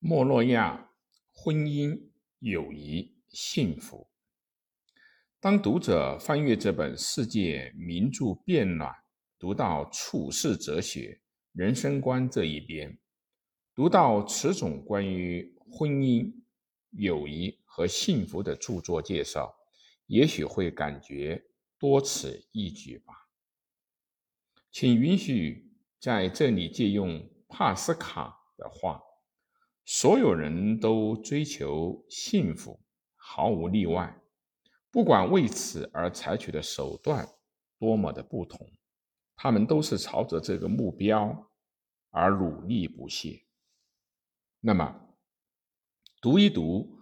[0.00, 0.92] 莫洛亚
[1.32, 4.08] 婚姻、友谊、幸福。
[5.40, 8.94] 当读者翻阅这本世界名著变暖，
[9.40, 11.20] 读到处世哲学、
[11.52, 12.96] 人生观这一边，
[13.74, 16.32] 读到此种关于婚姻、
[16.90, 19.52] 友谊和幸福的著作介绍，
[20.06, 21.44] 也许会感觉
[21.76, 23.14] 多此一举吧。
[24.70, 29.02] 请允许在这里借用帕斯卡的话
[29.90, 32.78] ：“所有人都追求幸福，
[33.16, 34.20] 毫无例外，
[34.90, 37.26] 不管为此而采取的手段
[37.78, 38.70] 多么的不同，
[39.34, 41.50] 他们都是朝着这个目标
[42.10, 43.46] 而努力不懈。”
[44.60, 44.94] 那么，
[46.20, 47.00] 读一读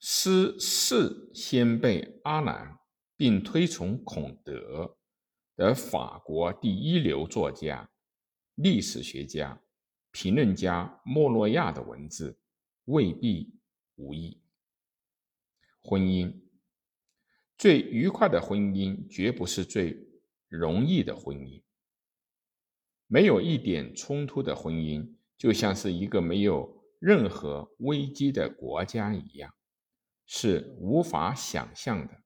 [0.00, 2.78] 诗四先辈阿兰，
[3.14, 4.96] 并推崇孔德。
[5.54, 7.90] 的法国第一流作家、
[8.54, 9.61] 历史学家、
[10.12, 12.38] 评论家莫洛亚的文字
[12.84, 13.58] 未必
[13.96, 14.40] 无益。
[15.80, 16.40] 婚姻
[17.58, 20.06] 最愉快的婚姻，绝不是最
[20.46, 21.64] 容易的婚姻。
[23.08, 29.52] 没有一点冲突的婚姻，就像是一个没有任何危机的国家一样，
[30.26, 32.22] 是无法想象的。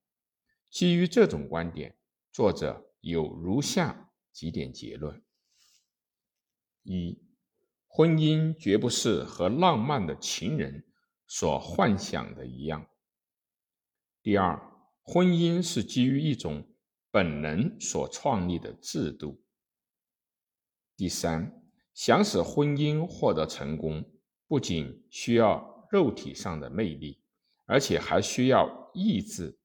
[0.69, 1.97] 基于这种观点，
[2.31, 2.83] 作者。
[3.03, 5.23] 有如下几点结论：
[6.83, 7.23] 一、
[7.87, 10.84] 婚姻绝不是和浪漫的情人
[11.27, 12.83] 所幻想的一样；
[14.23, 14.61] 第二，
[15.03, 16.69] 婚姻是基于一种
[17.11, 19.41] 本能所创立的制度；
[20.97, 21.62] 第三，
[21.95, 24.05] 想使婚姻获得成功，
[24.47, 27.23] 不仅需要肉体上的魅力，
[27.64, 29.59] 而且还需要意志、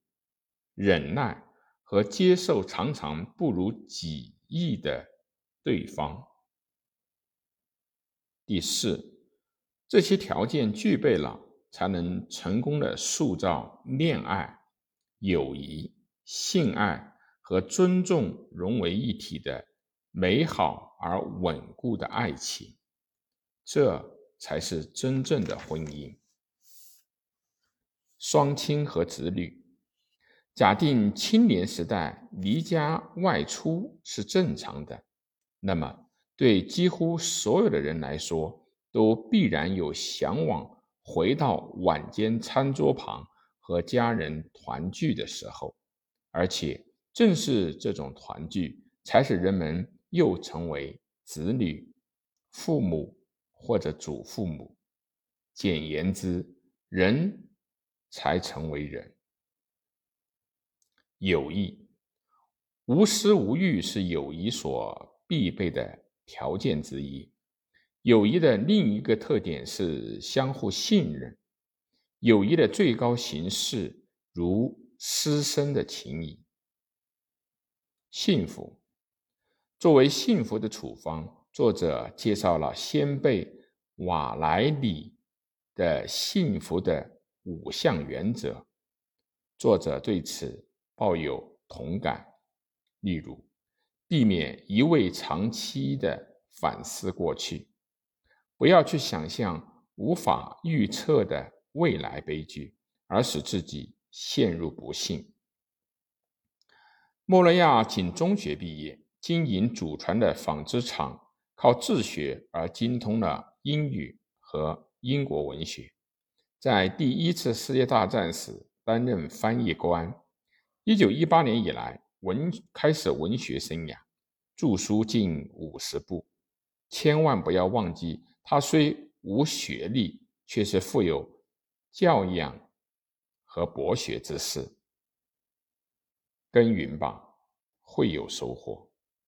[0.75, 1.47] 忍耐。
[1.83, 5.05] 和接受常常不如己意的
[5.61, 6.25] 对方。
[8.51, 9.17] 第四，
[9.87, 11.39] 这些条件具备了，
[11.71, 14.59] 才能成功的塑造恋爱、
[15.19, 19.65] 友谊、性爱和尊重融为一体的
[20.11, 22.77] 美好而稳固的爱情。
[23.63, 26.19] 这才是真正的婚姻。
[28.19, 29.65] 双亲和子女。
[30.53, 35.05] 假定青年时代离家外出是正常的，
[35.61, 36.10] 那么
[36.41, 40.67] 对几乎所有的人来说，都必然有向往
[41.03, 43.23] 回到晚间餐桌旁
[43.59, 45.75] 和家人团聚的时候，
[46.31, 51.87] 而且正是这种团聚，才使人们又成为子女、
[52.49, 53.15] 父母
[53.51, 54.75] 或者祖父母。
[55.53, 56.43] 简言之，
[56.89, 57.51] 人
[58.09, 59.15] 才成为人。
[61.19, 61.87] 友谊
[62.85, 67.31] 无私无欲是友谊所必备的条件之一。
[68.01, 71.37] 友谊的另一个特点是相互信任。
[72.19, 76.43] 友谊的最高形式如师生的情谊。
[78.09, 78.79] 幸福
[79.77, 83.51] 作为幸福的处方，作者介绍了先辈
[83.95, 85.15] 瓦莱里
[85.75, 88.65] 的幸福的五项原则。
[89.57, 90.67] 作者对此。
[90.93, 92.23] 抱有同感，
[92.99, 93.43] 例如，
[94.11, 97.69] 避免一味长期的反思过去，
[98.57, 102.75] 不要去想象无法预测的未来悲剧，
[103.07, 105.33] 而使自己陷入不幸。
[107.23, 111.17] 莫洛亚仅中学毕业，经营祖传的纺织厂，
[111.55, 115.93] 靠自学而精通了英语和英国文学，
[116.59, 120.13] 在第一次世界大战时担任翻译官。
[120.83, 123.97] 一九一八年以来，文开始文学生涯，
[124.55, 126.27] 著书近五十部。
[126.89, 131.27] 千万不要忘记，他虽无学历，却是富有
[131.91, 132.69] 教养
[133.45, 134.77] 和博学之士。
[136.51, 137.23] 耕耘吧，
[137.81, 138.90] 会有收获。